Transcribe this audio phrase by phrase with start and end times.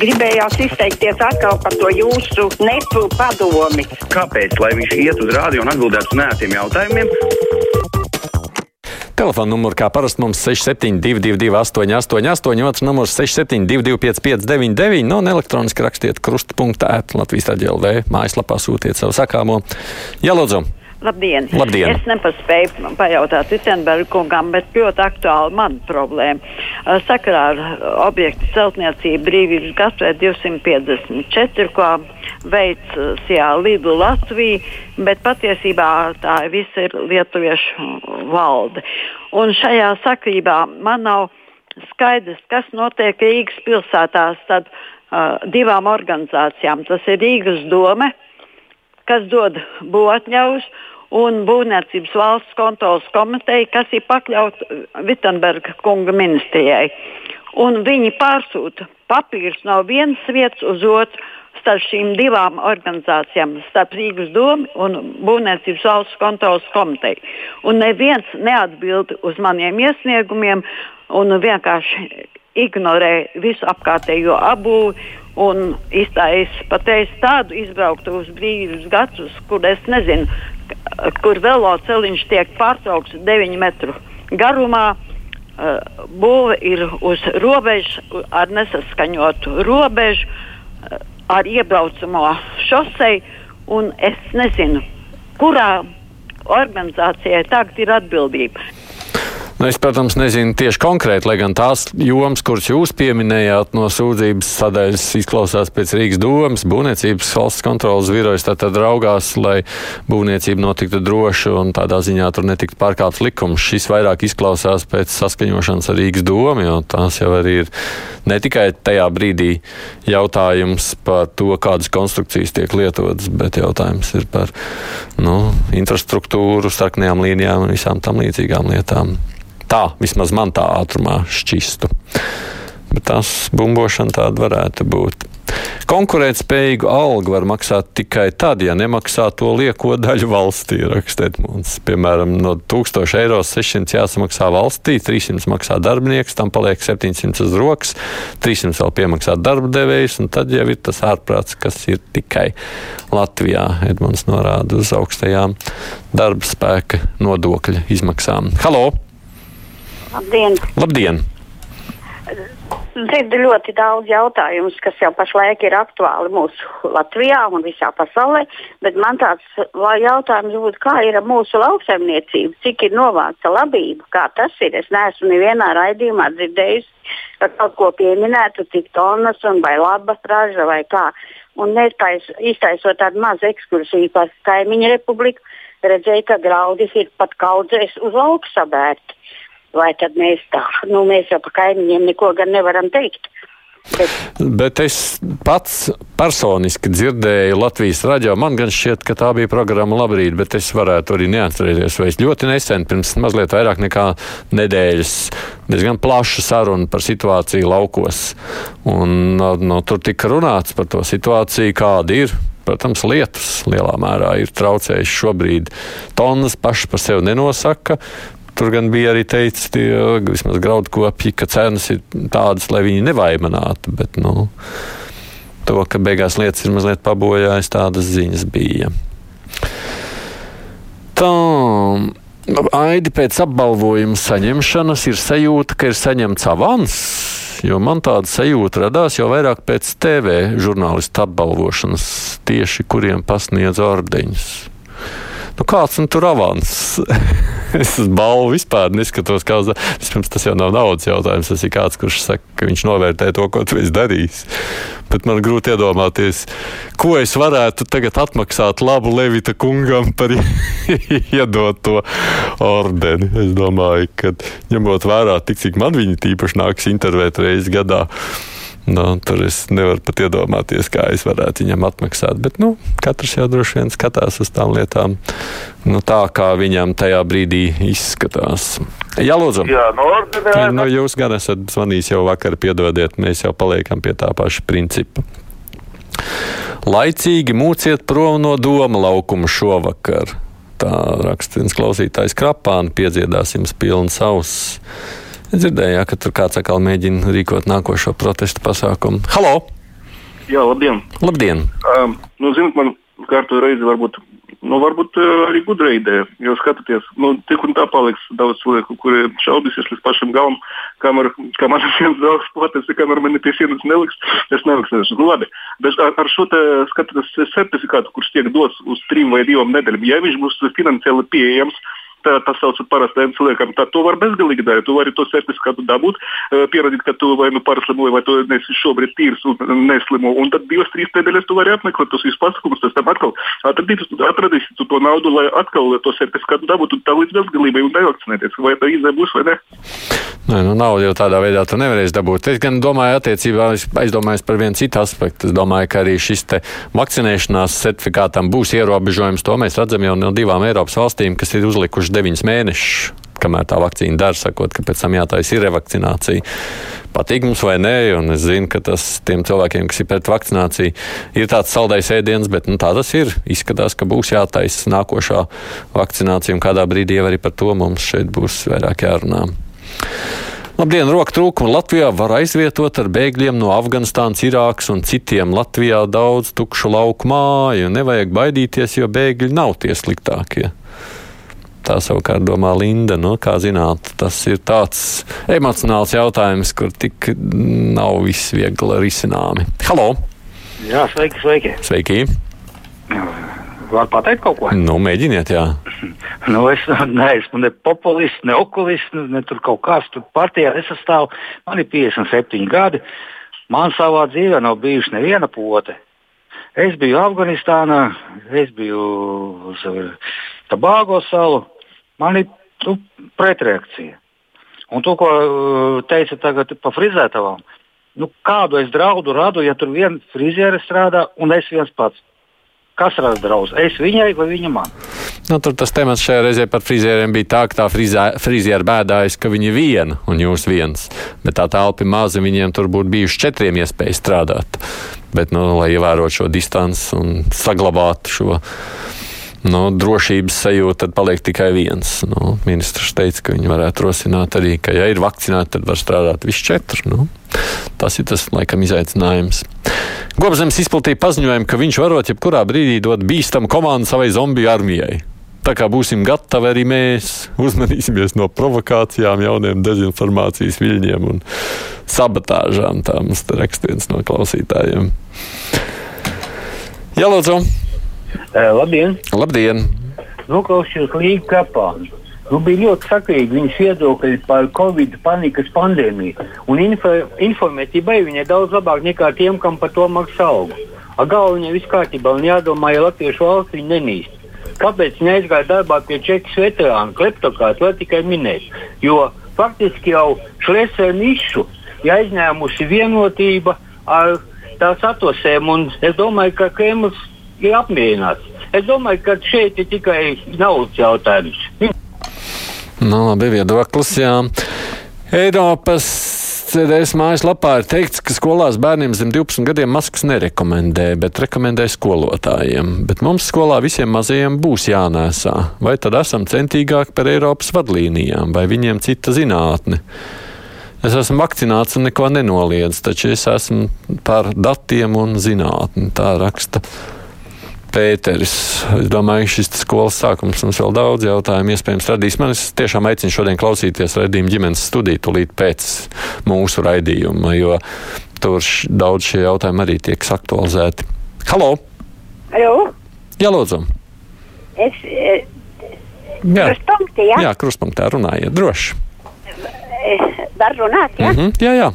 [0.00, 3.86] gribējās izteikties atkal par to jūsu nepu padomi.
[4.12, 4.58] Kāpēc?
[4.62, 7.12] Lai viņš iet uz rādio un atbildētu uz nētiem jautājumiem.
[9.22, 17.02] Telefona numurs kā parasti mums 6722, 888, otrs numurs 672, 559, no elektroniski rakstiet krustpunktā,
[17.14, 19.60] Latvijas raidījumā, mājaslapā sūtiet savu sakāmo.
[20.24, 20.64] Jā, lūdzu!
[21.02, 21.48] Labdien!
[21.58, 21.96] Labdien.
[21.96, 26.38] Es nepaspēju pajautāt Vitenberga kungam, bet ļoti aktuāli man problēma.
[27.08, 27.62] Sakarā ar
[28.06, 31.88] objektu celtniecību brīvības gatavē 254, ko
[32.52, 34.62] veic Sijā Lidu Latvija,
[35.02, 35.90] bet patiesībā
[36.22, 37.90] tā viss ir lietuviešu
[38.30, 38.84] valde.
[39.34, 41.30] Un šajā sakrībā man nav
[41.92, 46.86] skaidrs, kas notiek Rīgas pilsētā starp uh, divām organizācijām.
[46.88, 48.12] Tas ir Rīgas doma,
[49.08, 50.66] kas dod būvatļaus,
[51.12, 54.68] un Būvniecības valsts kontrolas komiteja, kas ir pakļauta
[55.08, 56.88] Vitsenberga kunga ministrijai.
[57.60, 61.20] Un viņi pārsūta papīrus no vienas vietas uz otru
[61.60, 67.20] starp šīm divām organizācijām, starp Rīgas domu un Būvniecības valsts kontrolas komiteju.
[67.68, 70.64] Un neviens neatbild uz maniem iesniegumiem
[71.12, 72.26] un vienkārši
[72.58, 73.12] ignorē
[73.44, 80.26] visu apkārtējo apbūvi un iztaisa pateicis tādu izbrauktu uz brīvības gadus, kur es nezinu,
[81.22, 83.94] kur veloceliņš tiek pārtraukts 9 metru
[84.30, 84.92] garumā.
[86.22, 87.98] Būve ir uz robežas,
[88.32, 90.26] ar nesaskaņotu robežu,
[91.30, 92.24] ar iebraucamo
[92.68, 93.20] šoseju.
[94.02, 94.80] Es nezinu,
[95.38, 95.84] kurā
[96.50, 98.64] organizācijai tagad ir atbildība.
[99.62, 104.48] Nu, es, protams, nezinu tieši konkrēti, lai gan tās jomas, kuras jūs pieminējāt no sūdzības
[104.58, 109.60] sadaļas, izklausās pēc Rīgas domas, būvniecības valsts kontrolas virojas, tad, tad raugās, lai
[110.10, 113.62] būvniecība notiktu droši un tādā ziņā tur netiktu pārkāpts likums.
[113.62, 117.70] Šis vairāk izklausās pēc saskaņošanas ar Rīgas domu, jo tās jau arī ir
[118.26, 119.52] ne tikai tajā brīdī
[120.10, 124.50] jautājums par to, kādas konstrukcijas tiek lietotas, bet jautājums ir par
[125.22, 129.20] nu, infrastruktūru, sarkanajām līnijām un visām tam līdzīgām lietām.
[129.72, 131.88] Tā vismaz man tā ātrumā šķistu.
[132.92, 135.24] Bet tās bumbošana tāda varētu būt.
[135.88, 140.82] Konkurētspējīgu algu var maksāt tikai tad, ja nemaksā to lieko daļu valstī.
[140.92, 147.40] Rakstīt mums, piemēram, no 1000 eiro 600 jāsamaksā valstī, 300 maksā darbinieks, tam paliek 700
[147.46, 147.94] uz rokas,
[148.44, 152.50] 300 vēl piemaksā darba devējs, un tad jau ir tas ārprāts, kas ir tikai
[153.12, 153.64] Latvijā.
[153.88, 155.56] Edmunds norāda uz augstajām
[156.12, 158.52] darba spēka nodokļa izmaksām.
[158.66, 158.92] Halo!
[160.12, 160.58] Labdien!
[160.76, 161.18] Labdien.
[162.92, 168.42] Dzirdu ļoti daudz jautājumus, kas jau pašlaik ir aktuāli mūsu Latvijā un visā pasaulē,
[168.84, 169.46] bet man tāds
[170.04, 174.76] jautājums būtu, kā ir ar mūsu lauksaimniecību, cik ir novākta labība, kā tas ir.
[174.76, 180.68] Es neesmu nevienā raidījumā dzirdējusi, ka kaut ko pieminētu, cik tonnas un vai laba raža
[180.68, 181.08] vai kā.
[181.56, 185.40] Un netais, iztaisot tādu mazu ekskursiju par kaimiņu republiku,
[185.82, 189.22] redzēju, ka graudi ir pat kaudzēs uz lauku sabērti
[189.76, 193.30] vai tad mēs tā, nu mēs jau par kaimiņiem neko gan nevaram teikt.
[193.90, 194.10] Bet.
[194.38, 194.96] Bet es
[195.42, 198.36] pats personiski dzirdēju Latvijas radio.
[198.38, 201.98] Man gan šķiet, ka tā bija programma Labrīt, bet es varētu arī neatcerēties.
[201.98, 204.06] Vai es ļoti nesen, pirms mazliet vairāk nekā
[204.54, 205.16] nedēļas,
[205.66, 208.22] diezgan plaša saruna par situāciju laukos.
[208.88, 212.38] Un, no, tur tika runāts par to situāciju, kāda ir.
[212.62, 215.72] Protams, lietus lielā mērā ir traucējuši šobrīd.
[216.14, 217.98] Tonnas pašas par sevi nenosaka,
[218.58, 219.86] Tur gan bija arī teicis, tie
[220.26, 222.02] vismaz graudkopji, ka cenas ir
[222.32, 223.94] tādas, lai viņi nevaimanātu.
[223.96, 224.48] Bet, nu,
[225.68, 228.92] to, ka beigās lietas ir mazliet pabojājas, tādas ziņas bija.
[231.16, 231.32] Tā.
[232.74, 236.96] Aidi pēc apbalvojuma saņemšanas ir sajūta, ka ir saņemts avans,
[237.62, 242.08] jo man tāda sajūta radās jau vairāk pēc TV žurnālistu apbalvošanas,
[242.50, 244.71] tieši kuriem pasniedz ordeņus.
[245.58, 246.72] Nu, kāds nu tur avans?
[247.82, 249.72] es uz balvu vispār neskatos, kā uz.
[250.00, 251.50] Vispirms tas jau nav naudas jautājums.
[251.52, 254.44] Tas ir kāds, kurš saka, ka viņš novērtē to, ko tu esi darījis.
[255.12, 256.46] Bet man grūti iedomāties,
[257.00, 260.32] ko es varētu tagad atmaksāt labu Levita kungam par
[261.36, 262.00] iedot to
[262.62, 263.28] ordeni.
[263.44, 264.34] Es domāju, ka
[264.72, 268.06] ņemot vērā, tik cik man viņi tīpaši nāks intervēt reizes gadā.
[268.86, 272.40] Nu, tur es nevaru pat iedomāties, kā es varētu viņam atmaksāt.
[272.42, 275.14] Bet nu, katrs jau droši vien skatās uz tām lietām
[275.86, 277.62] nu, tā, kā viņam tajā brīdī
[277.92, 278.80] izskatās.
[279.22, 279.68] Jā, lūdzu.
[279.70, 280.66] Jā, no ordinārā.
[280.74, 285.22] Nu, jūs gan esat zvanījis jau vakar, piedodiet, mēs jau paliekam pie tā paša principa.
[286.82, 290.34] Laicīgi mūciet prom no doma laukuma šovakar.
[290.82, 290.92] Tā
[291.22, 294.80] raksta viens klausītājs Krapāna, piedziedāsim pilnu sausu.
[295.52, 299.18] Es dzirdēju, ka tur kāds atkal mēģina rīkot nākošo protestu pasākumu.
[299.34, 299.58] Halo!
[300.48, 301.02] Jā, labdien!
[301.20, 301.66] Labdien!
[301.92, 302.94] Um, nu, zinot, man
[303.28, 304.16] kārtu reizi varbūt,
[304.64, 306.24] nu, varbūt uh, arī gudra ideja.
[306.40, 310.56] Jo skatāties, nu, tik un tā paliks daudz cilvēku, kuri šaubīsies līdz pašam galam,
[311.04, 311.28] kamēr,
[311.60, 314.16] kamēr viens draugs pateica, kamēr man pie sienas neliks,
[314.56, 315.12] es neliksies.
[315.20, 315.52] Nu, labi,
[315.84, 316.48] bet ar, ar šo
[316.94, 321.76] skatāties certifikātu, kurš tiek dots uz trim vai divām nedēļām, ja viņš būs finansiāli pieejams,
[322.24, 323.74] tā, tā saucam parastajiem cilvēkiem.
[323.78, 324.86] Tā to var bezgalīgi darīt.
[324.88, 326.18] Tu vari to certifikātu dabūt,
[326.72, 330.34] pierādīt, ka tu vai nu pārslimoji, vai tu esi šobrīd tīrs un neslimo.
[330.42, 333.34] Un tad divas, trīs nedēļas tu vari apmeklēt tos visus pasākumus, pēc tam atkal
[333.68, 338.58] atradīsi tu to naudu, lai atkal to certifikātu dabūtu tā līdz bezgalībai un nevakcinēties.
[338.62, 339.58] Vai tā izdeja būs vai ne?
[340.42, 342.48] Nē, nu naudu jau tādā veidā tu nevarēsi dabūt.
[342.50, 343.68] Es gan domāju, attiecībā
[344.02, 345.46] aizdomājos par vienu citu aspektu.
[345.48, 346.42] Es domāju, ka arī šis
[346.98, 349.44] vakcinēšanās certifikātam būs ierobežojums.
[349.46, 353.78] To mēs redzam jau no divām Eiropas valstīm, kas ir uzlikuši deviņus mēnešus kamēr tā
[353.82, 356.44] vakcīna dara, sakot, ka pēc tam jātaisa ir revakcinācija.
[357.12, 360.94] Patīk mums vai nē, un es zinu, ka tas tiem cilvēkiem, kas ir pret vakcināciju,
[361.36, 363.34] ir tāds saldais ēdiens, bet nu, tā tas ir.
[363.44, 365.44] Izskatās, ka būs jātaisa nākošā
[365.96, 369.44] vakcinācija, un kādā brīdī arī par to mums šeit būs vairāk jārunā.
[370.80, 375.52] Labdien, roka trūkumu Latvijā var aizvietot ar bēgļiem no Afganistānas, Irākas un citiem.
[375.52, 380.72] Latvijā daudz tukšu lauku māju, nevajag baidīties, jo bēgļi nav tie sliktākie.
[381.82, 383.16] Tā savukārt domā Linda.
[383.18, 389.66] Nu, kā zināt, tas ir tāds emocionāls jautājums, kur tik nav viss viegli risināmi.
[389.88, 390.12] Halo!
[390.86, 391.72] Jā, sveiki, sveiki!
[391.82, 392.20] Sveiki!
[393.92, 394.70] Var pateikt kaut ko?
[394.78, 395.66] Nu, mēģiniet, jā.
[396.52, 401.28] Nu, es neesmu ne populists, ne okulists, ne tur kaut kāds tur partijā nesastāvu.
[401.68, 402.98] Man ir 57 gadi.
[403.70, 405.94] Man savā dzīvē nav bijusi neviena pote.
[406.74, 408.00] Es biju Afganistānā,
[408.58, 409.04] es biju
[409.70, 409.86] uz
[410.72, 411.62] Tabāgo salu.
[412.20, 412.48] Man ir
[412.86, 412.96] nu,
[413.36, 414.18] pretreakcija.
[414.92, 415.28] Un to, ko
[416.08, 417.62] teica tagad par frizētavām,
[418.20, 422.20] nu, kādu es draudu radu, ja tur viena friziere strādā un es viens pats.
[423.00, 423.72] Kas rada draudus?
[423.80, 424.90] Es viņai vai viņa man?
[425.48, 429.50] Nu, tur tas temats šajā reizē par frizieriem bija tā, ka tā friziera bēdājas, ka
[429.52, 431.08] viņi ir viena un jūs viens.
[431.42, 434.78] Bet tā telpa ir maza, viņiem tur būtu bijuši četriem iespējas strādāt.
[435.32, 438.60] Bet, nu, lai ievērotu šo distanci un saglabātu šo
[439.66, 442.20] nu, drošības sajūtu, tad paliek tikai viens.
[442.28, 446.46] Nu, ministrs teica, ka viņi varētu rosināt arī, ka, ja ir vakcinēti, tad var strādāt
[446.48, 447.06] visi četri.
[447.10, 447.26] Nu,
[448.00, 449.62] tas ir tas, laikam, izaicinājums.
[450.40, 455.20] Gobzems izplatīja paziņojumu, ka viņš varot jebkurā brīdī dot bīstamu komandu savai zombiju armijai.
[455.62, 457.28] Tā kā būsim gatavi arī mēs,
[457.62, 461.38] uzmanīsimies no provokācijām, jauniem dezinformācijas viļņiem un
[462.10, 463.04] sabotāžām.
[463.06, 465.12] Tā mums raksta viens no klausītājiem.
[467.14, 467.60] Jā, lūdzu!
[468.52, 469.14] Uh, labdien!
[469.32, 469.78] Labdien!
[470.44, 472.10] Noklausījos Līga Kapānu.
[472.50, 476.44] Nu, bija ļoti sakrīgi viņas viedokļi par Covid panikas pandēmiju.
[476.68, 477.14] Un info,
[477.46, 480.76] informētībai viņai daudz labāk nekā tiem, kam par to maksā algu.
[481.16, 484.36] Ar galvu viņai viss kārtībā un jādomā, ja Latviešu valsts viņa nenīst.
[484.84, 488.68] Kāpēc neaizgāja darbā pie Čekas veterāna, kleptokāta, lai tikai minēt?
[489.00, 491.64] Jo faktiski jau Šlesera nišu
[492.04, 494.36] ir aizņēmusi vienotība ar
[494.76, 497.28] tās atosēm, un es domāju, ka Kremlis
[497.68, 498.48] ir apmierināts.
[498.72, 500.20] Es domāju, ka šeit ir tikai
[500.56, 501.58] naudas jautājums.
[503.02, 504.36] Nu, labi, viedoklis, jā.
[505.32, 506.06] Eiropas
[506.72, 513.02] CDS mājaslapā ir teikts, ka skolās bērniem zem 12 gadiem maskas nerekomendē, bet rekomendē skolotājiem.
[513.08, 515.52] Bet mums skolā visiem mazajiem būs jānēsā.
[515.84, 520.00] Vai tad esam centīgāki par Eiropas vadlīnijām, vai viņiem cita zinātne?
[521.04, 523.90] Es esmu vakcinēts un neko nenoliedzu, taču es esmu
[524.24, 526.08] par datiem un zinātni.
[526.16, 526.80] Tā raksta
[527.92, 528.52] Pēteris.
[528.96, 532.38] Es domāju, ka šis skolas sākums mums vēl daudz jautājumu iespējams radīs.
[532.40, 535.88] Man es tiešām aicinu šodien klausīties raidījumu ģimenes studiju tūlīt pēc
[536.48, 537.76] mūsu raidījuma, jo
[538.40, 541.04] tur daudz šie jautājumi arī tiek aktualizēti.
[541.50, 541.74] Halo!
[542.54, 542.76] Halo!
[543.42, 543.82] Jā, lūdzu!
[544.80, 545.34] Es, e,
[546.48, 547.42] jā, krustpunktī, jā?
[547.44, 548.96] jā krustpunktā runājiet droši.
[550.02, 550.24] Es
[550.58, 551.32] varu runāt, jā?
[551.32, 551.90] Mm -hmm, jā, jā.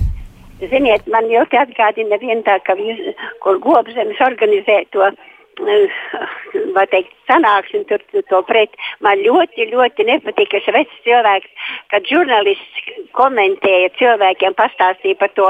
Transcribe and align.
Ziniet, 0.69 1.07
man 1.13 1.25
ļoti 1.29 1.57
atgādina 1.57 2.17
vien 2.21 2.43
tā, 2.45 2.59
ka 2.65 2.73
jūs, 2.77 3.01
kur 3.43 3.59
gobzemes 3.61 4.21
organizē 4.25 4.85
to 4.91 5.09
vai 6.75 6.85
teikt, 6.91 7.13
sanāksmi 7.27 7.83
tur 7.89 8.03
to 8.29 8.41
pret. 8.47 8.75
Man 9.03 9.21
ļoti, 9.25 9.67
ļoti 9.71 10.05
nepatīk, 10.07 10.51
ka 10.53 10.61
šis 10.65 10.93
cilvēks, 11.05 11.67
kad 11.91 12.07
žurnālists 12.09 12.93
komentēja 13.17 13.91
cilvēkiem, 13.99 14.55
pastāstīja 14.57 15.17
par 15.19 15.33
to 15.37 15.49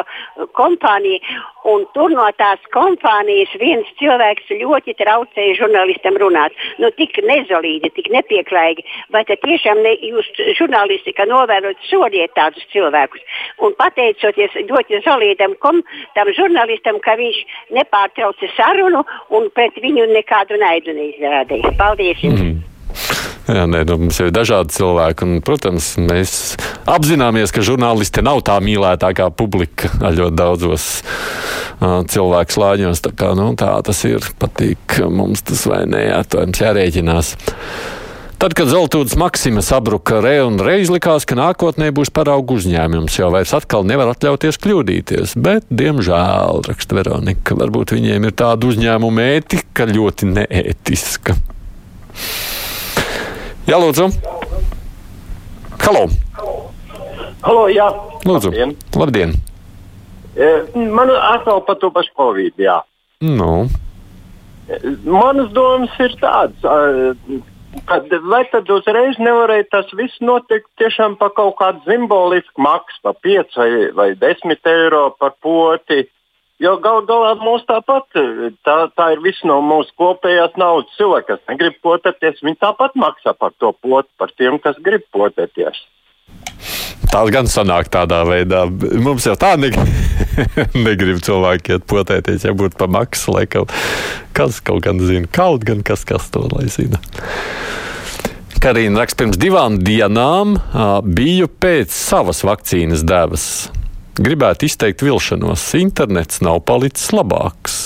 kompāniju, 0.57 1.19
un 1.67 1.83
tur 1.95 2.13
no 2.15 2.25
tās 2.39 2.61
kompānijas 2.73 3.51
viens 3.61 3.89
cilvēks 3.99 4.51
ļoti 4.61 4.95
traucēja 5.01 5.57
žurnālistam 5.59 6.17
runāt. 6.21 6.55
Nu, 6.81 6.91
tik 6.97 7.19
nezolīdi, 7.27 7.91
tik 7.97 8.09
nepieklājīgi. 8.13 8.85
Vai 9.13 9.23
tad 9.27 9.41
tiešām 9.43 9.83
ne, 9.83 9.95
jūs 10.07 10.29
žurnālistika 10.59 11.27
novērot 11.29 11.81
sodiet 11.89 12.33
tādus 12.37 12.63
cilvēkus? 12.73 13.23
Un 13.63 13.75
pateicoties 13.79 14.55
ļoti 14.69 15.01
zolīdam 15.05 15.57
kom, 15.63 15.83
tam 16.15 16.31
žurnālistam, 16.37 17.01
ka 17.03 17.17
viņš 17.19 17.43
nepārtrauca 17.75 18.51
sarunu 18.55 19.03
un 19.35 19.51
pret 19.55 19.75
viņu 19.83 19.96
nekādu 20.11 20.59
naidu 20.61 20.93
neizrādīja. 20.97 21.73
Paldies! 21.79 22.21
Jums. 22.23 22.43
Mm. 22.43 22.65
Jā, 23.47 23.63
nē, 23.63 23.85
nu, 23.87 23.95
mums 24.01 24.17
ir 24.19 24.33
dažādi 24.35 24.75
cilvēki, 24.75 25.23
un, 25.23 25.37
protams, 25.45 25.93
mēs 26.03 26.31
apzināmies, 26.83 27.53
ka 27.55 27.63
žurnālisti 27.63 28.19
nav 28.25 28.41
tā 28.47 28.57
mīlētākā 28.59 29.29
publika 29.39 29.87
ļoti 30.03 30.35
daudzos 30.35 30.87
cilvēku 31.79 32.57
slāņos. 32.57 33.03
Tā, 33.05 33.13
kā, 33.15 33.31
nu, 33.39 33.53
tā 33.59 33.71
tas 33.87 34.03
ir. 34.09 34.25
Patīk 34.41 34.99
mums 35.07 35.45
tas 35.47 35.63
vai 35.69 35.85
nē, 35.87 36.03
jā, 36.09 36.19
to 36.27 36.43
jums 36.43 36.61
jārēķinās. 36.65 37.31
Tad, 38.37 38.53
kad 38.53 38.69
Zeltūdas 38.69 39.15
Maksima 39.17 39.63
sabruka 39.65 40.19
re 40.21 40.35
un 40.45 40.59
reiz 40.61 40.91
likās, 40.93 41.23
ka 41.25 41.33
nākotnē 41.39 41.87
būs 41.97 42.11
paraugu 42.13 42.59
uzņēmums, 42.59 43.15
jau 43.17 43.31
vairs 43.33 43.49
atkal 43.57 43.81
nevar 43.89 44.11
atļauties 44.11 44.59
kļūdīties, 44.61 45.33
bet, 45.41 45.65
diemžēl, 45.73 46.61
raksta 46.67 46.99
Veronika, 46.99 47.57
varbūt 47.57 47.95
viņiem 47.95 48.27
ir 48.29 48.35
tāda 48.37 48.69
uzņēmuma 48.69 49.25
ētika 49.39 49.87
ļoti 49.89 50.29
neētiska. 50.35 51.33
Jā, 53.65 53.81
lūdzu. 53.81 54.11
Halo! 55.81 56.05
Halo, 57.41 57.65
jā. 57.73 57.89
Lūdzu. 58.21 58.53
Labdien. 58.53 58.77
Labdien. 59.01 59.35
E, 60.37 60.53
man 60.93 61.09
atkal 61.17 61.65
par 61.65 61.81
to 61.81 61.89
pašu 61.89 62.13
Covid, 62.13 62.53
jā. 62.61 62.83
Nu. 63.25 63.65
Manas 65.09 65.49
domas 65.57 66.01
ir 66.05 66.13
tādas 66.21 66.61
Tad, 67.85 68.11
vai 68.31 68.41
tad 68.51 68.69
uzreiz 68.73 69.19
nevarēja 69.21 69.67
tas 69.71 69.89
viss 69.99 70.21
notikt 70.23 70.67
tiešām 70.81 71.17
par 71.19 71.33
kaut 71.37 71.55
kādu 71.59 71.83
simbolisku 71.85 72.61
maksu, 72.61 72.99
par 73.05 73.17
5 73.23 73.57
vai, 73.59 73.69
vai 73.95 74.07
10 74.19 74.71
eiro 74.73 75.09
par 75.19 75.35
poti? 75.43 76.05
Jo 76.57 76.73
gal 76.81 77.03
galā 77.05 77.35
mums 77.37 77.67
tāpat 77.69 78.17
tā, 78.65 78.77
tā 78.97 79.11
ir 79.13 79.21
viss 79.21 79.43
no 79.45 79.59
mūsu 79.61 79.93
kopējās 80.01 80.57
naudas. 80.57 80.95
Cilvēki, 80.97 81.27
kas 81.29 81.51
negrib 81.51 81.77
potēties, 81.85 82.41
viņi 82.41 82.57
tāpat 82.63 82.97
maksā 82.97 83.35
par 83.37 83.53
to 83.61 83.75
potu, 83.77 84.09
par 84.17 84.33
tiem, 84.33 84.57
kas 84.63 84.79
grib 84.81 85.05
potēties. 85.13 85.83
Tā 87.07 87.21
gan 87.31 87.47
sanāk 87.47 87.91
tādā 87.93 88.23
veidā. 88.27 88.65
Mums 89.05 89.29
jau 89.29 89.37
tā 89.39 89.53
ne... 89.61 89.69
negrib 90.87 91.21
cilvēki 91.25 91.77
iet 91.77 91.85
potēties, 91.89 92.45
ja 92.45 92.53
būtu 92.57 92.77
pa 92.79 92.89
maksu, 92.91 93.33
laikam. 93.37 93.69
Kas 94.37 94.59
kaut 94.61 94.83
gan 94.85 94.99
zina, 95.01 95.29
kaut 95.33 95.65
gan 95.67 95.85
kas, 95.87 96.03
kas 96.07 96.27
to 96.33 96.43
lai 96.51 96.67
zina. 96.71 96.99
Karina 98.57 99.03
raksta, 99.03 99.19
pirms 99.21 99.37
divām 99.37 99.75
dienām 99.85 100.55
biju 101.05 101.45
pēc 101.61 101.93
savas 101.93 102.41
vakcīnas 102.47 103.03
devas. 103.05 103.43
Gribētu 104.17 104.65
izteikt 104.65 105.03
vilšanos. 105.05 105.61
Internets 105.77 106.41
nav 106.41 106.63
palicis 106.65 107.11
labāks. 107.13 107.77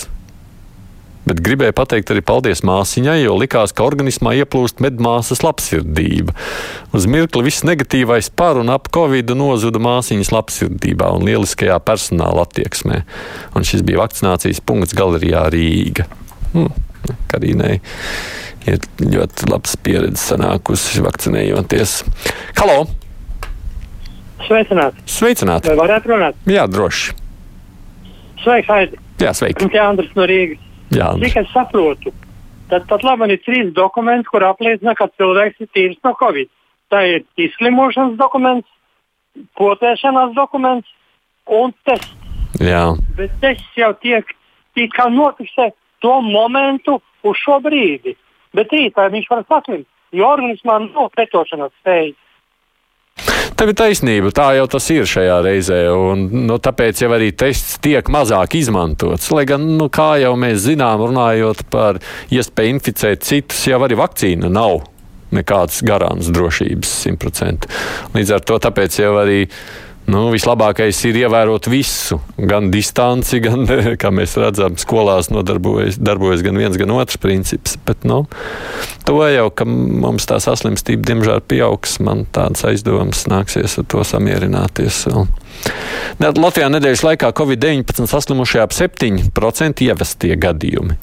Bet 1.28 1.42
gribēju 1.44 1.76
pateikt 1.76 2.14
arī 2.14 2.24
paldies 2.26 2.64
māsiņai, 2.66 3.18
jo 3.20 3.36
likās, 3.38 3.76
ka 3.76 3.84
organismā 3.84 4.34
ieplūst 4.40 4.80
medmāsas 4.82 5.44
labsirdība. 5.44 6.34
Uz 6.96 7.06
mirkli 7.06 7.46
viss 7.50 7.68
negatīvais 7.68 8.32
par 8.34 8.58
un 8.62 8.72
ap 8.74 8.88
covid 8.96 9.36
nozuda 9.38 9.82
māsiņas 9.84 10.32
labsirdībā 10.34 11.12
un 11.18 11.28
lieliskajā 11.28 11.78
personāla 11.84 12.48
attieksmē. 12.48 13.04
Un 13.60 13.68
šis 13.68 13.84
bija 13.86 14.06
vakcinācijas 14.06 14.64
punkts 14.64 14.96
galerijā 14.98 15.50
Rīga. 15.52 16.08
Hmm, 16.56 16.72
Karīnai 17.30 17.82
ir 18.70 18.82
ļoti 19.02 19.50
labs 19.50 19.78
pieredze 19.84 20.22
sanākusi 20.22 21.04
vakcinējoties. 21.06 22.02
Halo! 22.60 22.86
Sveicināti! 24.48 25.06
Sveicināti! 25.10 25.70
Vai 25.72 25.80
varētu 25.84 26.12
runāt? 26.12 26.38
Jā, 26.50 26.66
droši. 26.70 27.16
Sveiks, 28.42 28.70
Aidi! 28.74 29.00
Jā, 29.22 29.34
sveiki! 29.38 29.70
Jā, 29.74 29.88
Andris 29.92 30.14
no 30.18 30.26
Rīgas. 30.30 30.62
Jā, 30.92 31.12
Cik 31.22 31.38
es 31.44 31.52
saprotu, 31.54 32.12
tad 32.72 32.88
pat 32.90 33.06
labi 33.08 33.30
ir 33.32 33.44
trīs 33.46 33.70
dokumenti, 33.76 34.28
kur 34.28 34.44
apliecina, 34.44 34.96
ka 34.98 35.08
cilvēks 35.16 35.64
ir 35.64 35.70
tīrs 35.76 36.00
no 36.04 36.16
Covid. 36.20 36.50
Tā 36.92 37.06
ir 37.08 37.22
izslimošanas 37.40 38.18
dokuments, 38.20 38.68
potēšanās 39.60 40.34
dokuments 40.36 40.90
un 41.48 41.72
tests. 41.88 42.12
Jā. 42.60 42.90
Bet 43.16 43.32
tests 43.44 43.78
jau 43.80 43.94
tiek 44.04 44.28
it 44.76 44.92
kā 44.96 45.08
notiksē 45.12 45.72
to 46.04 46.18
momentu 46.26 47.00
uz 47.24 47.40
šo 47.40 47.60
brīdi. 47.64 48.18
Bet 48.58 48.74
rītā 48.76 49.08
viņš 49.14 49.30
var 49.32 49.46
saslimt, 49.48 49.88
jo 50.12 50.28
organismā 50.28 50.82
nav 50.88 51.12
pretošanās 51.16 51.74
spējas. 51.80 52.18
Tev 53.62 53.70
ir 53.70 53.78
taisnība, 53.78 54.32
tā 54.34 54.48
jau 54.58 54.64
tas 54.74 54.88
ir 54.90 55.06
šajā 55.06 55.36
reizē, 55.46 55.82
un 55.94 56.24
nu, 56.48 56.56
tāpēc 56.64 57.04
jau 57.04 57.12
arī 57.14 57.30
tests 57.38 57.76
tiek 57.84 58.08
mazāk 58.10 58.56
izmantots. 58.58 59.28
Lai 59.36 59.44
gan, 59.50 59.68
nu, 59.78 59.86
kā 59.94 60.16
jau 60.24 60.32
mēs 60.40 60.64
zinām, 60.66 61.04
runājot 61.04 61.68
par 61.70 62.00
iespēju 62.34 62.74
inficēt 62.78 63.28
citus, 63.28 63.62
jau 63.70 63.78
arī 63.86 64.00
vakcīna 64.00 64.50
nav 64.50 64.82
nekādas 65.36 65.84
garānas 65.86 66.32
drošības 66.34 66.96
simtprocentīgi. 67.06 67.80
Līdz 68.18 68.34
ar 68.36 68.44
to 68.50 68.58
tāpēc 68.66 68.98
jau 69.04 69.14
arī 69.22 69.44
Nu, 70.12 70.26
vislabākais 70.34 70.98
ir 71.08 71.22
ievērot 71.22 71.70
visu, 71.72 72.18
gan 72.36 72.68
distanci, 72.74 73.40
gan, 73.46 73.64
kā 74.00 74.12
mēs 74.12 74.36
redzam, 74.42 74.76
skolās 74.82 75.30
nodarbojas 75.32 76.00
darbojas 76.02 76.44
gan 76.44 76.60
viens, 76.60 76.76
gan 76.80 76.92
otrs 76.98 77.20
princips. 77.22 77.78
Bet, 77.88 78.04
nu, 78.08 78.26
to 79.08 79.20
jau, 79.32 79.48
ka 79.56 79.68
mums 79.68 80.28
tā 80.28 80.42
saslimstība, 80.44 81.06
diemžēl, 81.08 81.44
pieaugs, 81.48 82.00
man 82.04 82.26
tādas 82.36 82.66
aizdomas 82.68 83.24
nāksies 83.32 83.78
ar 83.80 83.88
to 83.92 84.04
samierināties. 84.08 85.06
Latvijā 86.22 86.68
nedēļas 86.74 87.06
laikā 87.06 87.32
Covid-19 87.38 88.10
saslimušie 88.12 88.64
ap 88.64 88.76
7% 88.76 89.86
ievestie 89.88 90.36
gadījumi. 90.36 90.98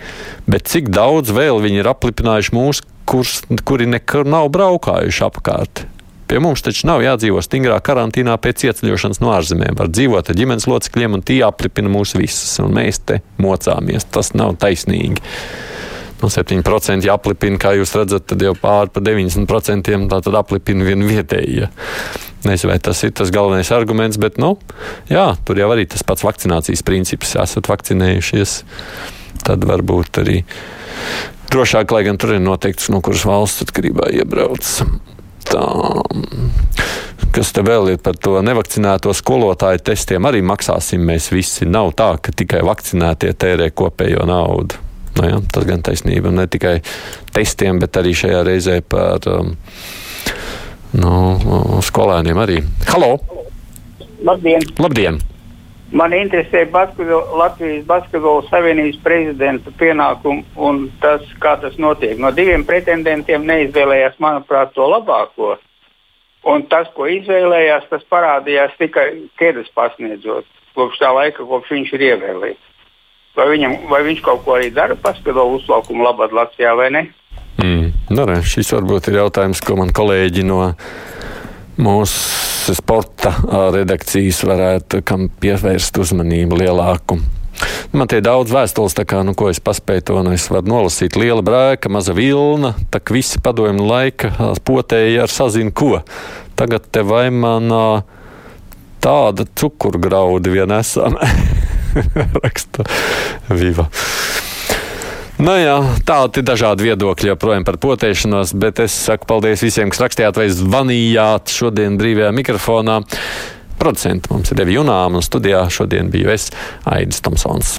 Bet 0.51 0.69
cik 0.69 0.93
daudz 0.93 1.33
vēl 1.35 1.63
viņi 1.65 1.81
ir 1.81 1.93
aplipinājuši 1.95 2.57
mūs, 2.57 2.83
kurs, 3.09 3.41
kuri 3.65 3.89
nekur 3.89 4.29
nav 4.29 4.51
braukājuši 4.53 5.25
apkārt? 5.31 5.87
Pie 6.29 6.41
mums 6.45 6.61
taču 6.61 6.85
nav 6.91 7.01
jādzīvo 7.01 7.41
stingrā 7.41 7.79
karantīnā 7.81 8.35
pēc 8.45 8.67
ieceļošanas 8.69 9.23
no 9.23 9.31
ārzemēm. 9.33 9.79
Var 9.79 9.89
dzīvot 9.89 10.29
ar 10.29 10.37
ģimenes 10.37 10.67
locekļiem, 10.69 11.17
un 11.17 11.25
tie 11.25 11.39
aplipina 11.47 11.89
mūs 11.89 12.13
visus, 12.19 12.59
un 12.61 12.75
mēs 12.77 13.01
te 13.09 13.23
mocāmies. 13.41 14.05
Tas 14.13 14.35
nav 14.37 14.59
taisnīgi. 14.61 15.25
No 16.21 16.29
7% 16.29 17.09
jāaplipina, 17.09 17.61
kā 17.63 17.73
jūs 17.79 17.95
redzat, 17.97 18.27
tad 18.29 18.45
jau 18.45 18.53
pāri 18.61 18.93
par 18.93 19.07
90% 19.07 19.97
tā 20.13 20.21
tad 20.27 20.39
aplipina 20.43 20.85
vien 20.85 21.09
vietējie. 21.09 21.71
Nezinu, 22.45 22.75
vai 22.75 22.79
tas 22.83 23.01
ir 23.07 23.17
tas 23.17 23.33
galvenais 23.33 23.73
arguments, 23.73 24.21
bet, 24.21 24.37
nu, 24.43 24.59
jā, 25.09 25.31
tur 25.49 25.59
jau 25.59 25.73
arī 25.73 25.89
tas 25.89 26.05
pats 26.05 26.27
vakcinācijas 26.29 26.85
princips. 26.85 27.39
Esat 27.41 27.73
vakcinējušies, 27.73 28.59
tad 29.49 29.65
varbūt 29.65 30.21
arī 30.27 30.43
drošāk, 31.49 31.95
lai 31.95 32.05
gan 32.11 32.21
tur 32.21 32.37
ir 32.37 32.45
noteikts, 32.45 32.93
no 32.93 33.01
kuras 33.01 33.25
valsts 33.25 33.65
atkarībā 33.65 34.13
iebrauc 34.21 34.75
tā, 35.51 35.65
kas 37.35 37.53
te 37.55 37.63
vēl 37.67 37.95
ir 37.95 38.03
par 38.03 38.19
to 38.21 38.39
nevakcinēto 38.45 39.13
skolotāju 39.17 39.83
testiem, 39.91 40.27
arī 40.29 40.43
maksāsim 40.47 41.05
mēs 41.09 41.31
visi. 41.35 41.69
Nav 41.69 41.95
tā, 41.99 42.13
ka 42.23 42.35
tikai 42.35 42.65
vakcinētie 42.67 43.33
tērē 43.39 43.71
kopējo 43.77 44.27
naudu. 44.29 44.85
Nu, 45.19 45.25
ja, 45.27 45.41
tas 45.53 45.67
gan 45.67 45.83
taisnība 45.83 46.31
ne 46.31 46.47
tikai 46.51 46.77
testiem, 47.35 47.81
bet 47.83 47.97
arī 47.99 48.13
šajā 48.15 48.45
reizē 48.47 48.77
par 48.87 49.25
um, 49.33 49.57
nu, 50.95 51.15
skolēniem 51.85 52.39
arī. 52.45 52.61
Halo! 52.93 53.17
Labdien! 54.25 54.63
Labdien. 54.79 55.19
Man 55.93 56.13
interesē 56.13 56.67
basketbol, 56.69 57.23
Latvijas 57.41 57.87
Basketbola 57.89 58.43
Savienības 58.51 58.99
prezidenta 59.01 59.73
pienākumu 59.81 60.45
un 60.61 60.83
tas, 61.01 61.25
kā 61.41 61.55
tas 61.63 61.79
notiek. 61.81 62.19
No 62.21 62.29
diviem 62.37 62.67
pretendentiem 62.69 63.47
neizvēlējās, 63.49 64.19
manuprāt, 64.21 64.75
to 64.77 64.85
labāko. 64.85 65.57
Un 66.49 66.67
tas, 66.69 66.91
ko 66.95 67.09
izvēlējās, 67.09 67.89
tas 67.89 68.05
parādījās 68.13 68.77
tikai 68.79 69.07
Kedas 69.41 69.71
pasniedzot, 69.75 70.45
kopš 70.77 71.01
tā 71.01 71.13
laika, 71.17 71.49
kopš 71.49 71.73
viņš 71.73 71.95
ir 71.97 72.05
ievēlēts. 72.13 72.69
Vai, 73.39 73.49
viņam, 73.55 73.81
vai 73.89 74.03
viņš 74.05 74.21
kaut 74.27 74.45
ko 74.45 74.59
arī 74.59 74.69
dara 74.75 74.97
basketbola 74.99 75.57
uzlaukuma 75.57 76.11
labāk 76.11 76.37
Latvijā 76.37 76.75
vai 76.77 76.91
ne? 76.93 77.05
Mm, 77.63 77.93
nu, 78.13 78.25
re, 78.29 78.43
šis 78.45 78.75
varbūt 78.77 79.09
ir 79.09 79.23
jautājums, 79.23 79.65
ko 79.65 79.79
man 79.81 79.95
kolēģi 79.95 80.45
no 80.47 80.61
mūsu 81.79 82.75
sporta 82.77 83.33
redakcijas 83.75 84.43
varētu 84.47 85.03
kam 85.07 85.29
pievērst 85.41 85.99
uzmanību 86.03 86.59
lielāku. 86.63 87.19
Man 87.91 88.11
tie 88.11 88.21
daudz 88.23 88.53
vēstules, 88.55 88.95
kā, 89.09 89.23
nu, 89.27 89.33
ko 89.39 89.49
es 89.51 89.59
paspēju 89.65 90.05
to, 90.11 90.19
nu, 90.27 90.35
es 90.37 90.47
nolasīt. 90.51 91.17
Liela 91.19 91.43
brēka, 91.43 91.91
maza 91.91 92.15
vilna, 92.15 92.75
tā 92.93 93.01
kā 93.01 93.17
visi 93.17 93.41
padomju 93.43 93.87
laika 93.89 94.31
potēja 94.67 95.25
ar 95.25 95.33
sazinu 95.33 95.75
ko. 95.75 95.97
Tagad 96.59 96.91
te 96.93 97.03
vai 97.07 97.29
man 97.35 97.73
tāda 99.03 99.47
cukurgraudi 99.59 100.55
vien 100.59 100.75
esam. 100.79 101.19
Raksta 102.45 102.87
Viva. 103.49 103.89
Nu 105.39 105.53
jā, 105.55 105.77
tādi 106.03 106.43
dažādi 106.43 106.89
viedokļi 106.89 107.29
joprojām 107.31 107.63
par 107.63 107.77
potēšanos, 107.79 108.57
bet 108.59 108.81
es 108.83 108.97
saku 109.07 109.29
paldies 109.31 109.63
visiem, 109.63 109.93
kas 109.93 110.03
rakstījāt 110.03 110.41
vai 110.41 110.49
zvanījāt 110.51 111.55
šodien 111.55 111.95
brīvajā 112.01 112.33
mikrofonā. 112.35 112.97
Producents 113.79 114.33
mums 114.33 114.51
ir 114.51 114.59
Devi 114.59 114.75
Junām, 114.75 115.21
un 115.21 115.23
studijā 115.23 115.63
šodien 115.71 116.11
biju 116.11 116.35
es, 116.35 116.51
Aidis 116.91 117.23
Tomsons. 117.23 117.77